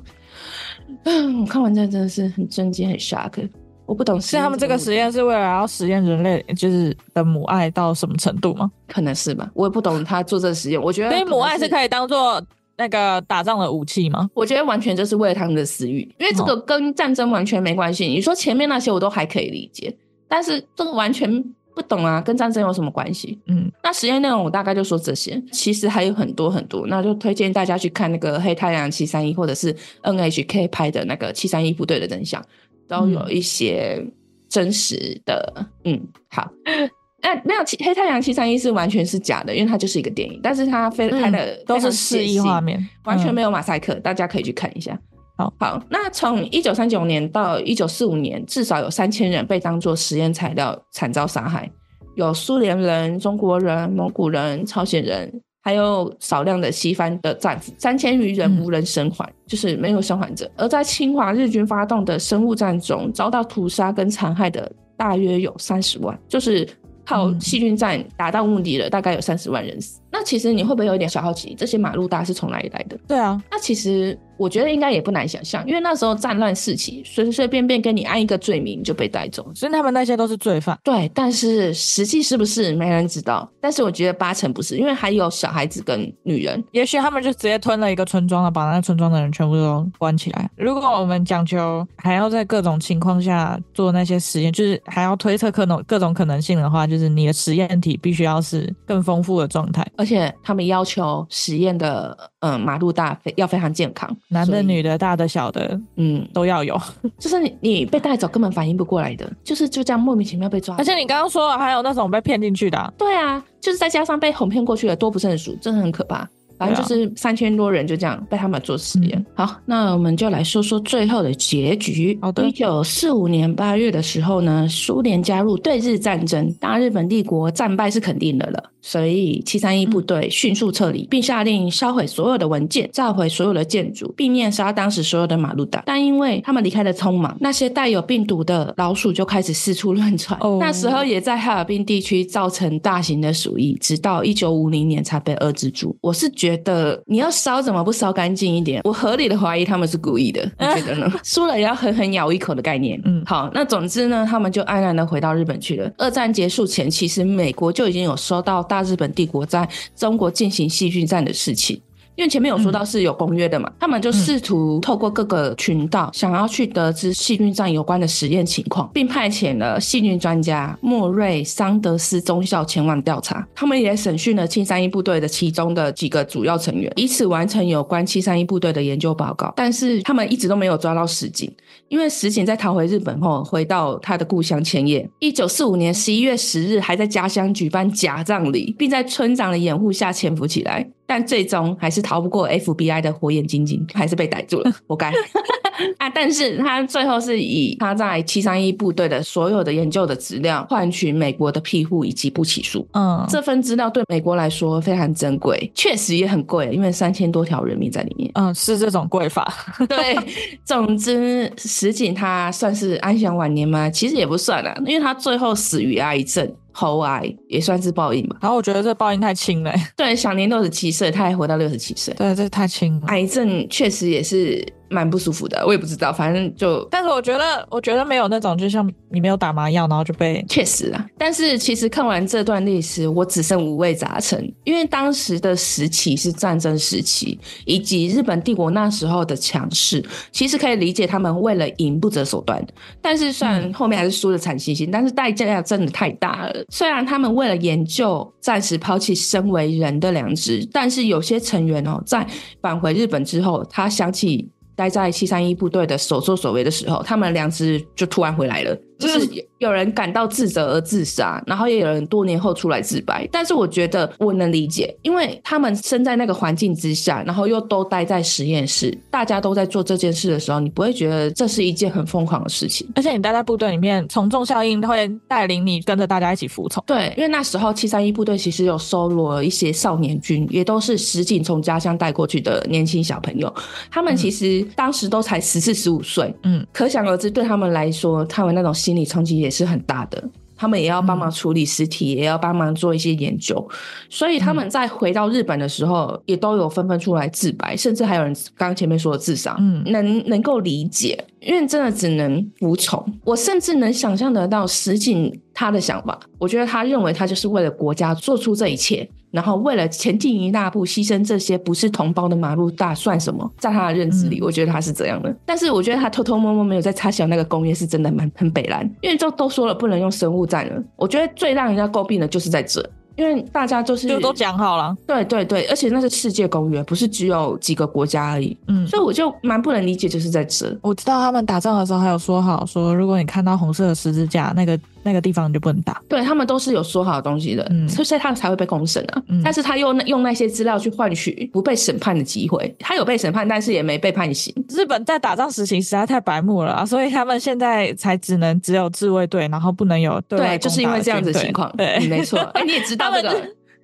[1.05, 3.49] 嗯，我看完这真的是很震惊、很 shock。
[3.85, 8.71] 我不懂，是他们这个实验是为了要实验人类就是的母爱到什么程度吗？
[8.87, 10.81] 可能是吧，我也不懂他做这个实验。
[10.81, 12.43] 我觉得，所以母爱是可以当做
[12.77, 14.31] 那个打仗的武器吗？
[14.35, 18.07] 我觉得完全就是为了他们的私欲，因为这个跟战争完全没关系。
[18.07, 19.95] 你说前面那些我都还可以理解，
[20.29, 21.45] 但是这个完全。
[21.75, 23.39] 不懂啊，跟战争有什么关系？
[23.47, 32.43] 嗯，那实验内容我大概就说这些，其实还有很多很多，那就推荐大家去看那个《黑太阳七三一》或者是 NHK 拍的那个《七三一部队的真相》，
[32.87, 34.05] 都有一些
[34.49, 35.53] 真实的。
[35.85, 36.51] 嗯，嗯，好，
[37.23, 44.99] 那那《黑太阳七三一》是完全是假的，因为它就是一个电影，但是它非拍的都是示意画面，完全没有马赛克，大家可以去看一下。
[45.37, 51.71] 好，好，那从一九三九年到一九四五年，至少有三千人被当作实验材料惨遭杀害，
[52.17, 60.51] 有苏联人、中国人、蒙古人、朝鲜人，还有少量的西方的战俘，三千余人无人生还，嗯、就是没有生还者。
[60.55, 66.69] 而在侵华日军发动的生物战中，遭到屠杀跟残害的大约有三十万，就是
[67.07, 70.02] 靠细菌战达到目的的，大概有三十万人死。
[70.13, 72.97] 那其实你会不会有一点小好奇，这些马路大是从哪里来的？
[73.09, 74.19] 对啊，那其实。
[74.39, 80.77] 我觉得应该也不难想象，因为那时候战乱四起，随随便便跟你按一个罪名就被带走，所以他们那些都是罪犯。
[80.83, 83.49] 对，但是实际是不是没人知道？
[83.61, 90.51] 但是我觉得八成不是，因为还有小孩子跟女人，也许他们就直接吞了一个村庄了，把那个村庄的人全部都关起来。
[90.57, 102.19] 如果我们讲求还要在各种情况下做那些实验，就是还要推测各种各种可能性的话，就是你的实验体必须要是更丰富的状态，而且他们要求实验的。
[102.45, 106.77] 嗯，马路大非要非常健康，男的、女的、大的、小的，嗯，都要有。
[107.17, 110.75] 就是你你被带走根本反应不过来的，就是就这样莫名其妙被抓。
[110.77, 116.29] 而且你刚刚说了，还有那种被骗进去的、啊，对啊，就是再加上被哄骗过去的多不胜数，真的很可怕。
[116.63, 119.19] 反正就是三千多人就这样被他们做实验。
[119.19, 122.17] 嗯、好，那我们就来说说最后的结局。
[122.23, 135.83] 好的，一九四五年八月的时候呢，苏联加入对日战争，大日本帝国战败是肯定的了，所以七三一部队迅速撤离，并下令烧毁所有的文件，炸毁所有的建筑，并灭杀当时所有的马路党。
[135.85, 140.39] 但因为他们离开的匆忙，那些带有病毒的老鼠就开始四处乱窜。
[140.41, 145.97] 哦，那时候也在哈尔滨地区造成大型的鼠疫，直到一九五零年才被遏制住。
[146.01, 146.52] 我是觉得。
[146.57, 148.81] 觉得你要烧怎么不烧干净一点？
[148.85, 151.13] 我合理的怀疑他们是故意的， 你觉得呢？
[151.25, 153.01] 输了也要狠狠咬一口的概念。
[153.05, 155.91] 嗯，好，那总之呢，他们就安然的回到日本去了。
[155.97, 161.81] 二战结束前，其实美国就已经有收到大日本帝国在中国进行细菌战的事情。
[162.15, 173.47] 因为前面有说到是有公约的嘛，嗯、他们就试图透过各个群道，想要去得知细菌战有关的实验情况，并派遣了细菌专家莫瑞桑德斯中校前往调查。
[173.55, 179.53] 他们也审讯了七三一部队的其中的几个主要成员，以此完成有关七三一部队的研究报告。
[179.57, 181.51] 但是他们一直都没有抓到石井，
[181.89, 185.09] 因为石井在逃回日本后，回到他的故乡千叶。
[185.19, 190.87] 一九四五年十一月十日，还在家乡举办假葬礼，并在村长的掩护下潜伏起来。
[191.13, 195.13] 但最终还是逃不过 FBI 的火眼金睛，还是被逮住了，活该
[195.99, 196.09] 啊！
[196.09, 202.89] 但是他最后是以他在七三一部队的所有的研究的资料换取美国的庇护以及不起诉。
[202.93, 208.31] 嗯，这份资料对美国来说非常珍贵，确实也很贵，因为三千多条人命在里面。
[208.33, 209.53] 嗯，是这种贵法。
[209.87, 210.17] 对，
[210.65, 213.91] 总之石井他算是安享晚年吗？
[213.91, 216.51] 其实也不算啊，因为他最后死于癌症。
[216.73, 219.73] 喉癌也算是报应吧，然后我觉得这报应太轻了。
[219.97, 223.07] 对，享年六十七岁，他还活到六十七岁，对，这太轻了。
[223.09, 224.67] 癌症确实也是。
[224.93, 231.07] 蛮不舒服的，我也不知道，反正就，但是我觉得，我觉得没有那种，就像你没有打麻药，然后就被，确实啊。
[231.17, 242.65] 但是其实看完这段历史，我只剩五味杂陈，因为当时的时期是战争时期，以及日本帝国那时候的强势，其实可以理解他们为了赢不择手段。
[243.01, 246.65] 但是虽然后面还是输的惨兮兮，但是代价真的太大了。
[246.69, 252.27] 虽然他们为了研究暂时抛弃身为人的良知，但是有些成员哦，在
[252.61, 254.51] 返回日本之后，他想起。
[254.75, 258.77] 待在七三一部队的所作所为的时候，他们两只就突然回来了。
[259.07, 263.29] 就是有人感到自责而自杀，然后也有人多年后出来自白。
[263.31, 272.89] 但是我觉得我能理解，因为他们身在那个环境之下，然后又都待在实验室，大家都在做这件事的时候，你不会觉得这是一件很疯狂的事情。
[272.95, 276.83] 而且你待在部队里面，从众效应会带领你跟着大家一起服从。
[276.87, 283.53] 对，因为那时候七三一部队其实有收罗了一些少年军，也都是石井从家乡带过去的年轻小朋友。
[283.91, 288.92] 他们其实当时都才十四十五岁，嗯，可想而知，对他们来说，他们那种心。
[288.93, 290.23] 心理冲击也是很大的，
[290.55, 293.67] 他们也要帮忙处理尸体，嗯、也要帮忙做一些研究，
[294.11, 303.05] 所以他们在回到日本的时候，也都有纷纷出来自白，甚至还有人刚刚前面说的自杀，嗯，能能够理解，因为真的只能服从。
[303.25, 309.09] 我甚至能想象得到石井他的想法，我觉得他认为他就是为了国家做出这一切。
[309.31, 313.51] 然后为了前进一大步，牺牲这些不是同胞的马路大算什么？
[313.59, 315.35] 在他的认知里，嗯、我觉得他是这样的。
[315.47, 320.83] 但是我觉得他偷偷摸摸没有在插小那个工业是真的蛮很北蓝，因为就都说了不能用生物战了。
[320.97, 322.87] 我觉得最让人家诟病的就是在这。
[323.17, 328.57] 因为大家就是就都讲好了，对对对，而且那是世界公约，不是只有几个国家而已。
[328.69, 330.77] 嗯，所以我就蛮不能理解，就是在这。
[330.83, 336.01] 我知道他们打仗的时候还有说好，说如果你看到红色的十字架，那个那个地方你就不能打。
[336.09, 339.23] 对，他们都是有说好的东西的，嗯，所以他才会被公审啊。
[339.29, 344.55] 嗯，但是他用用那些资料去换取不被审判的机会，他有被审判，但是也没被判刑。
[344.69, 351.73] 日本在打仗时行实在太白目了，啊所以他们现在才只能只有自卫队，然后不能有对就是因为这样子的情况。
[351.77, 352.39] 对，没错。
[352.55, 353.43] 哎，你也知道这个。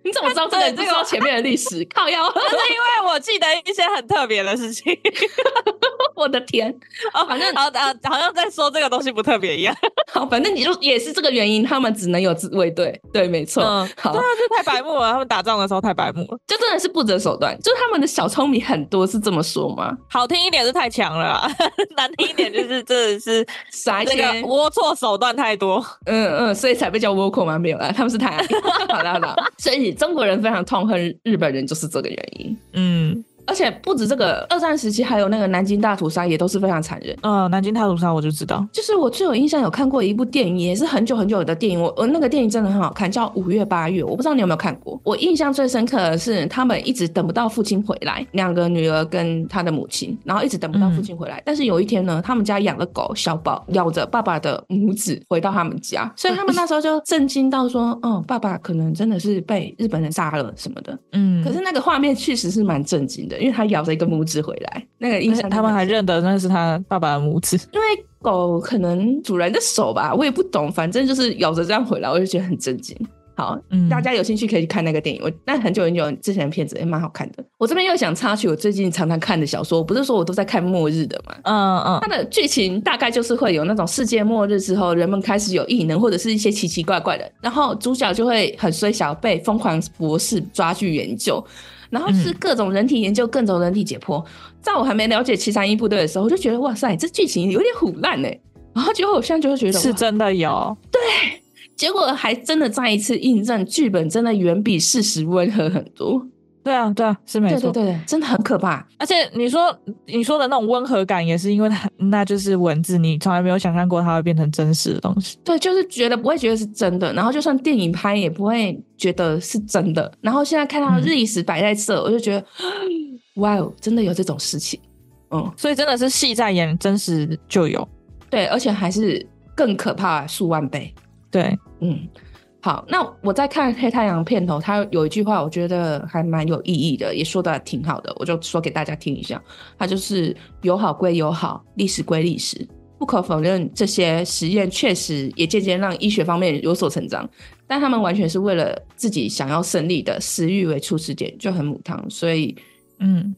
[0.09, 0.73] 你怎么知道这个？
[0.73, 4.99] 这个前面的历史 靠腰，是因为我记得一些很特别的事情。
[6.17, 6.69] 我的天，
[7.13, 9.77] 哦，反正好啊，好像在说这个东西不特别一样。
[10.13, 12.99] 好，反正你就也是这个原因，他们只能有自卫队。
[13.13, 13.63] 对，没错。
[13.63, 15.13] 嗯，好，真的是太白目了。
[15.13, 17.57] 他们打仗的时候太白目了，就真的是不择手段。
[17.61, 19.97] 就他们的小聪明很多，是这么说吗？
[20.11, 21.49] 好听一点是太强了，
[21.97, 25.85] 难听一点就是真的是啥这个龌龊手段太多。
[26.07, 27.59] 嗯嗯，所以才被叫倭寇吗？
[27.59, 28.37] 没有啊，他们是太
[28.89, 29.37] 好的好的。
[29.59, 29.97] 所以。
[29.99, 32.57] 中国人非常痛恨日本人，就是这个原因。
[32.73, 37.17] 嗯，而且不止这个，二战时期还有那个南京大屠杀也都是非常残忍。
[37.23, 41.81] 嗯，南京大屠杀我就知道，就是我最有印象有看过一部电影，也是很久很久的电影。
[41.81, 45.01] 我我那个电影真的很好看，叫《五月八月》，我不知道你有没有看过。
[45.03, 51.39] 我印象最深刻的是他们一直等不到父亲回来，两个女儿跟他的母亲，然后一直等不到父亲回来。
[51.39, 67.87] 嗯、但是有一天呢，他们家养的狗小宝咬着爸爸的拇指回到他们家，所以他们那时候就震惊到说：“哦，爸爸可能真的是被日本人杀了什么的。”嗯，可是那个画面确实是蛮震惊的，因为他咬着一个拇指回来，那个印象他们还认得那是他爸爸的拇指，因为
[68.21, 72.97] 狗可能主人的手吧，我也不懂，反正就是咬着这样回来，我就觉得很震惊。
[73.39, 75.23] 好，嗯，大家有兴趣可以去看那个电影。
[75.23, 77.45] 我那很久很久之前的片子也蛮好看的。
[77.57, 81.37] 我这边又想插曲，我最近常常看的小说，不是说我都在看末日的嘛？
[81.45, 91.41] 嗯嗯，它的剧情大概就是会有那种世界末日之后，人们开始有异能或者是一些奇奇怪怪的，然后主角就会很衰小，被疯狂博士抓去研究，
[91.91, 94.21] 然后是各种人体研究，各种人体解剖。
[94.61, 98.41] 在我还没了解七三一部队的时候，我就觉得哇塞，这剧情有点唬烂哎。
[98.75, 101.01] 然后结果我现在就会觉得是真的有对。
[101.79, 106.21] 结果还真的再一次印证，剧本真的远比事实温和很多。
[106.65, 108.87] 对啊，对啊，是没错，对对对，真的很可怕。
[108.99, 115.39] 而且你说你说的那种温和感，也是因为它那就是文字，你从来没有想象过它会变成真实的东西。
[115.43, 120.13] 对，就是觉得不会觉得是真的，然后就算电影拍也不会觉得是真的。
[120.21, 122.45] 然后现在看到历史摆在这，嗯、我就觉得，
[123.41, 124.79] 哇哦，真的有这种事情。
[125.31, 127.87] 嗯，所以真的是戏在演，真实就有。
[128.29, 130.93] 对，而且还是更可怕数万倍。
[131.41, 131.59] 对。
[131.81, 132.09] 嗯，
[132.61, 139.41] 好，那我在看《黑太阳》片头，他有一句话，我觉得还蛮有意义的，也说的挺好的，我就说给大家听一下。
[139.79, 142.67] 它就是友好归友好，历史归历史。
[142.99, 147.31] 不可否认，这些实验确实也渐渐让医学方面有所成长，
[147.65, 152.05] 但他们完全是为了自己想要胜利的私欲为出始点，就很母汤。
[152.11, 152.57] 所以，
[152.99, 153.33] 嗯，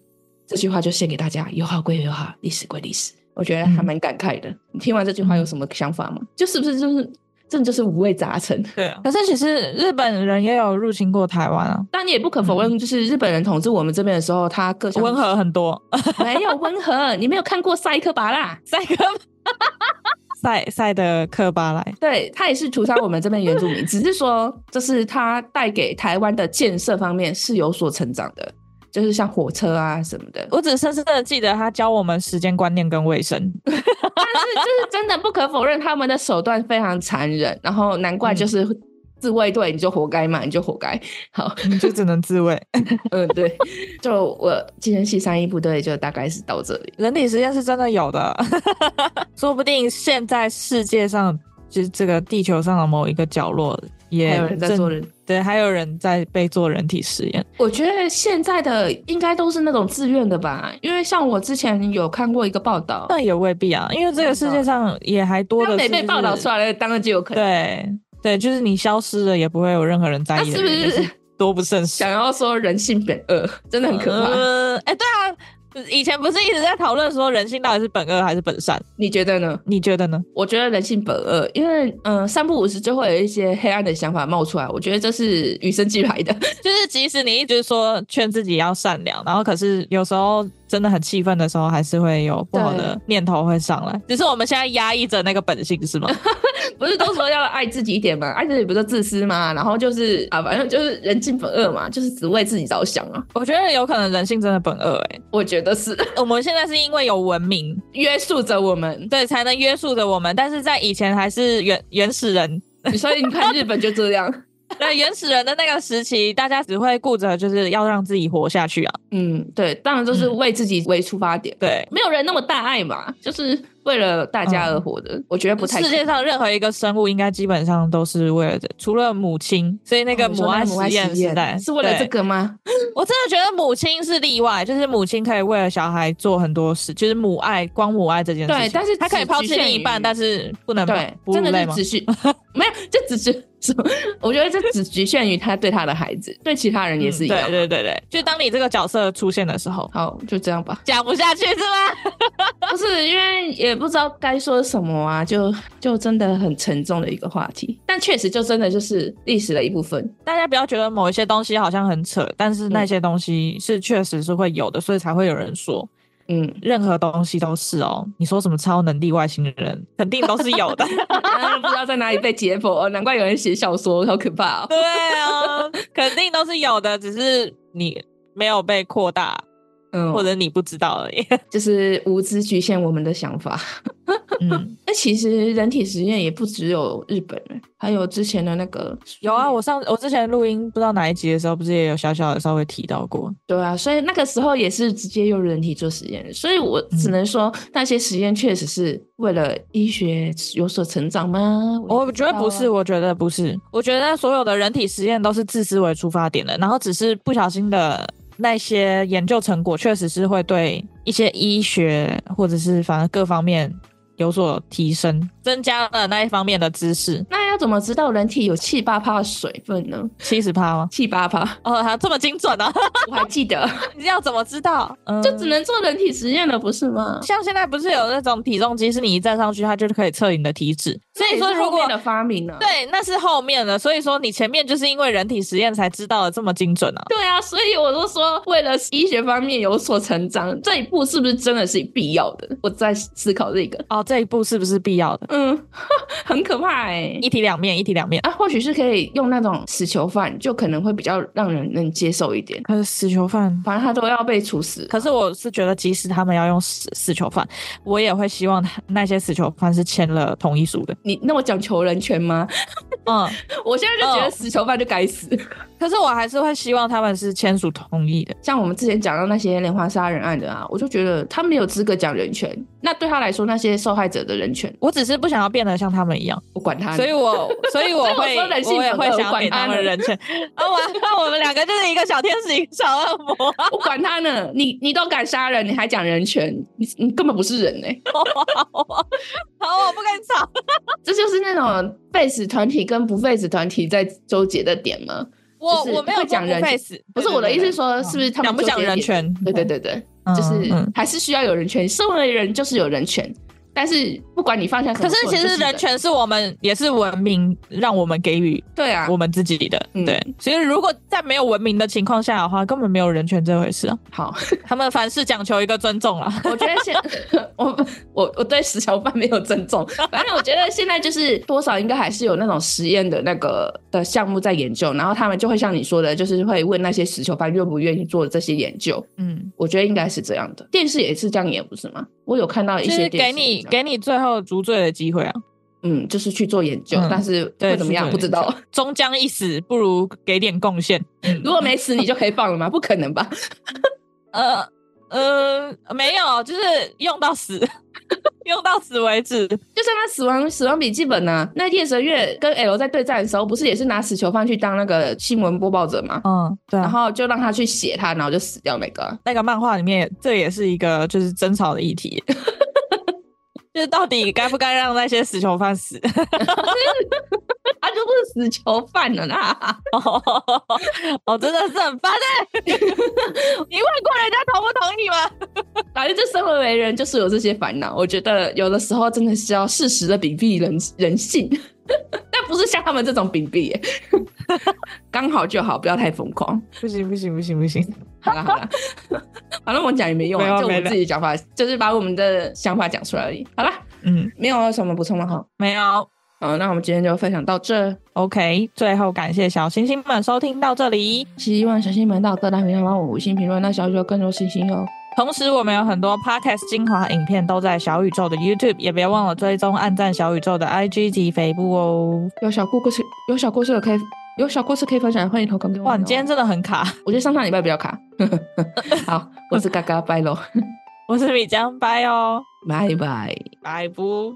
[0.47, 3.13] 这句话就献给大家：友好归友好，历史归历史。
[3.35, 4.49] 我觉得还蛮感慨的。
[4.49, 6.23] 嗯、你听完这句话有什么想法吗？
[6.35, 7.13] 就是不是就是？
[7.51, 8.63] 这就是五味杂陈。
[8.75, 11.79] 对啊， 可是其实日本人也有入侵过台湾啊。
[11.91, 15.81] 但你也不可否认，就是日本人统治我们这边的时候，他个性温和很多。
[16.25, 18.57] 没有温和，你没有看过塞克巴拉？
[18.65, 18.95] 赛克
[20.41, 28.51] 赛赛德克巴莱，对，他也是屠杀我们这边原住民，只是说，这是他带给台湾的建设方面是有所成长的。
[28.91, 33.53] 就是像火车啊什么的，我只深深的记得他教我们时间观念跟卫生。
[33.65, 38.67] 但是就是真的不可否认，他们的手段非常残忍，然后难怪就是
[39.19, 41.01] 自卫队你就活该嘛，你就活该。
[41.33, 42.61] 好，你就只能自卫。
[43.13, 43.57] 嗯，对。
[44.01, 46.93] 就我今天系三一部队就大概是到这里。
[46.97, 48.37] 人体实验是真的有的，
[49.37, 53.79] 说不定现在世界上就是这个地球上的某一个角落
[54.11, 55.03] 也有人在做人。
[55.25, 57.45] 对，还有人在被做人体实验。
[57.57, 67.43] 我觉得现在的应该都是那种自愿的吧，因为像我之前有看过一个报道，那也未必啊，因为这个世界上也还多的是，没被报道出来的，当然就有可能。
[67.43, 67.89] 对
[68.23, 71.11] 对，就是你消失了，也不会有任何人在意的，是不是？
[71.39, 71.87] 多不胜 数。
[71.87, 74.31] 想要说人性本恶，真的很可怕。
[74.31, 75.20] 呃，哎，对啊。
[75.91, 78.81] 以前不是一直在讨论说人性到底是本恶还是本善？
[78.97, 79.59] 你觉得呢？
[79.65, 80.21] 你觉得呢？
[80.35, 84.69] 我觉得人性本恶，因为嗯，三不五时就会有一些黑暗的想法冒出来。
[84.69, 90.47] 我觉得这是与生俱来的， 就是即使你一直说劝自己要善良，然后可是有时候。
[90.71, 94.01] 真的很气愤的时候，还是会有不好的念头会上来。
[94.07, 96.09] 只是我们现在压抑着那个本性，是吗？
[96.79, 98.33] 不是都说要爱自己一点吗？
[98.33, 99.53] 爱自己不是自私吗？
[99.55, 103.23] 然后就是啊，反正就是人性本恶嘛，就是只为自己着想啊。
[103.35, 105.97] 我觉得有可能人性真的本恶，哎，我觉得是。
[106.17, 110.35] 我们现在是因为有文明约束着我们，对，才能约束着我们。
[110.37, 112.63] 但是在以前还是原原始人，
[112.97, 114.33] 所以你看日本就这样。
[114.79, 118.95] 对原始人的那个时期，大家只会顾着就是要让自己活下去啊。
[119.11, 121.53] 嗯，对，当然就是为自己为出发点。
[121.57, 123.61] 嗯、对，没有人那么大爱嘛，就是。
[123.85, 125.81] 为了大家而活的，嗯、我觉得不太。
[125.83, 129.79] 世界上任何一个生物，应该基本上都是为了这，除了母亲。
[129.85, 132.55] 所以那个母爱实验时代是为了这个吗？
[132.95, 138.63] 我真的觉得母亲是例外，就是母亲可以为了小孩做很多事，就是母爱，光母爱这件事情。
[138.63, 142.05] 对，但是他可以抛弃另一半，但是不能对，真的是只是
[142.55, 143.50] 没有，就只是。
[144.21, 147.39] 我觉得这只局限于他对他的孩子，对其他人也是一样。
[147.43, 150.81] 嗯、对对对对，就当你这个角色出现的时候，好，就这样吧。
[150.85, 152.47] 讲不下去是吗？
[152.71, 157.79] 不是，因为也不知道该说什么啊，就就真的很沉重的一个话题。
[157.87, 160.09] 但确实就真的就是历史的一部分。
[160.25, 165.89] 大家不要觉得某一些东西好像很扯，但是那些东西是确实是会有的，所以才会有人说。
[166.33, 168.07] 嗯，任何东西都是哦。
[168.17, 170.85] 你说什么超能力外星人，肯定都是有的。
[171.61, 174.67] 不知道在哪里被解剖，难怪有人写小说，好可怕哦。
[174.69, 178.01] 对啊，肯定都是有的，只是你
[178.33, 179.43] 没有被扩大。
[179.93, 183.61] 嗯，或者你不知道而已， 就是无知局限我们的想法。
[184.41, 184.49] 嗯，
[184.87, 187.41] 那其实人体实验也不只有日本，
[187.77, 189.51] 还有之前的那个有啊。
[189.51, 193.33] 我上我之前录音不知道哪一集的时候，不是也有小小的稍微提到过？
[193.47, 201.79] 对啊，所以那个时候也是直接用人体做实验，所以我只能说那些实验确实是为了医学有所成长吗？
[201.89, 208.09] 我，我觉得不是，我觉得不是，我觉得所有的人体实验都是自私为出发点的，然后只是不小心的
[208.41, 213.73] 那些研究成果，确实是会对一些医学或者是反正各方面。
[214.17, 217.25] 有所提升，增加了那一方面的知识。
[217.61, 220.03] 怎么知道人体有七八趴的水分呢？
[220.19, 220.89] 七十趴吗？
[220.91, 221.47] 七八趴？
[221.63, 222.73] 哦，还这么精准啊！
[223.07, 223.69] 我还记得。
[223.99, 224.97] 你要怎么知道？
[225.05, 227.21] 嗯，就只能做人体实验了，不是吗？
[227.23, 230.99] 像现在不是有那种体重机，是你一站上去，它就可以测你的体脂。
[231.15, 233.79] 所以说，如果的发明了，对，那是后面的。
[233.79, 237.05] 所以说，你前面就是因为人体实验才知道的这么精准啊。
[237.11, 242.49] 对啊，所以我都说，为了医学方面有所成长，这一步是不是真的是必要的？
[242.63, 243.85] 我在思考这个。
[243.91, 245.27] 哦，这一步是不是必要的？
[245.29, 245.67] 嗯，
[246.25, 248.31] 很可怕哎、欸，一体两面，一体两面啊。
[248.33, 252.63] 或许是可以用那种死囚犯，就可能会比较让人能接受一点。
[252.63, 254.87] 可是死囚犯，反正他都要被处死。
[254.87, 257.47] 可是我是觉得，即使他们要用死死囚犯，
[257.85, 260.97] 我也会希望那些死囚犯是签了同意书的。
[261.03, 262.47] 你那么讲求人权吗？
[263.05, 263.29] 嗯，
[263.65, 265.29] 我现在就觉得死囚犯就该死。
[265.81, 268.37] 可是我还是会希望他们是签署同意的。
[268.43, 272.55] 像我们之前讲到那些连环杀人案的啊，我就觉得他没有资格讲人权。
[272.83, 276.95] 那对他来说，那些受害者的人权，我只是不想要变得像他们一样，我管他。
[276.97, 278.43] 所以我 所以我会我，
[278.77, 280.15] 我也会想要给他们人权。
[280.55, 283.35] 啊，我那我们两个就是一个小天使，一个小恶魔。
[283.73, 288.03] 我管他呢，你你都敢杀人，你还讲人权，你你根本不是人哎、欸。
[288.13, 288.87] 好，
[289.87, 290.47] 我不跟你吵。
[291.03, 295.27] 这就是那种 face 团体跟不 face 团体在纠结的点吗？
[295.61, 296.79] 我我没有讲人权，
[297.13, 299.35] 不是我的意思是说，是不是他们讲不讲人权？
[299.45, 300.03] 对对对对，
[300.35, 303.33] 就是还是需要有人权，身为人就是有人权。
[303.73, 313.99] 但是不管你放下，可是其实人权是我们也是文明让我们给予对啊我们自己的对，所以如果在没有文明的情况下的话，根本没有人权这回事啊。
[314.11, 316.33] 好，他们凡事讲求一个尊重啊。
[316.45, 316.95] 我觉得现
[317.57, 329.05] 我我我对死囚犯没有尊重，反正我觉得现在就是多少应该还是有那种实验的那个的项目在研究，然后他们就会像你说的，就是会问那些死囚犯愿不愿意做这些研究。
[329.17, 332.07] 嗯，我觉得应该是这样的，电视也是这样演，不是吗？
[332.25, 333.60] 我有看到一些电视给你。
[333.69, 335.33] 给你最后赎罪的机会啊，
[335.83, 338.55] 嗯，就是去做研究，嗯、但是会怎么样不知道。
[338.71, 341.05] 终将一死，不如给点贡献。
[341.45, 342.69] 如果没死，你就可以放了吗？
[342.69, 343.29] 不可能吧？
[344.33, 344.65] 呃
[345.11, 346.61] 呃，没有，就是
[346.99, 347.59] 用到死，
[348.47, 349.49] 用到死为止。
[349.49, 356.21] 就像他死亡死亡笔记本呢、啊，那夜神月跟 L 在对战的时候，不是也是拿死囚犯去当那个新闻播报者吗？
[356.23, 356.83] 嗯，对、啊。
[356.85, 359.19] 然后就让他去写他，然后就死掉那个。
[359.25, 362.23] 那个漫画里面，这也是一个就是争吵的议题。
[363.73, 365.99] 就是到底该不该让那些死囚犯死？
[367.83, 369.79] 他就不是死囚犯了啦！
[371.25, 372.47] 哦，真的是很烦哎！
[372.65, 372.77] 你问
[374.03, 375.31] 过人家同不同意吗？
[375.95, 377.95] 反正就生而为人就是有这些烦恼。
[377.97, 381.49] 我觉得有的时候真的是要适时的屏蔽人人性，
[382.31, 383.81] 但不是像他们这种屏蔽耶，
[385.11, 386.61] 刚好就好，不要太疯狂。
[386.81, 387.87] 不行不行不行不行！
[388.21, 388.69] 好了好了，
[389.65, 393.47] 反正我讲也没用啊，就我们自己讲法，就是把我们的想法讲出来而已。
[393.57, 393.71] 好了，
[394.03, 395.83] 嗯，没有什么补充了哈，没有。
[396.41, 397.95] 好，那我们今天就分享到这。
[398.15, 404.87] OK，最后感谢小星星们收听到这里，希望小星星们到各大平台帮我五星评论，那小宇宙更多星星哟。
[405.21, 412.27] 同时，我们有很多 Podcast 精华影片都在小宇宙的 YouTube，也别忘了追踪、按赞小宇宙的 IG 及肥布哦。
[412.41, 413.99] 有小故事，有小故事可以。
[414.39, 415.85] 有小故事可以分享，欢迎投稿给我。
[415.85, 417.99] 哇，你今天真的很卡，我觉得上上礼拜比较卡。
[419.07, 420.35] 好，我是嘎嘎拜喽，
[421.07, 424.35] 我是米江拜哦，拜拜，拜不。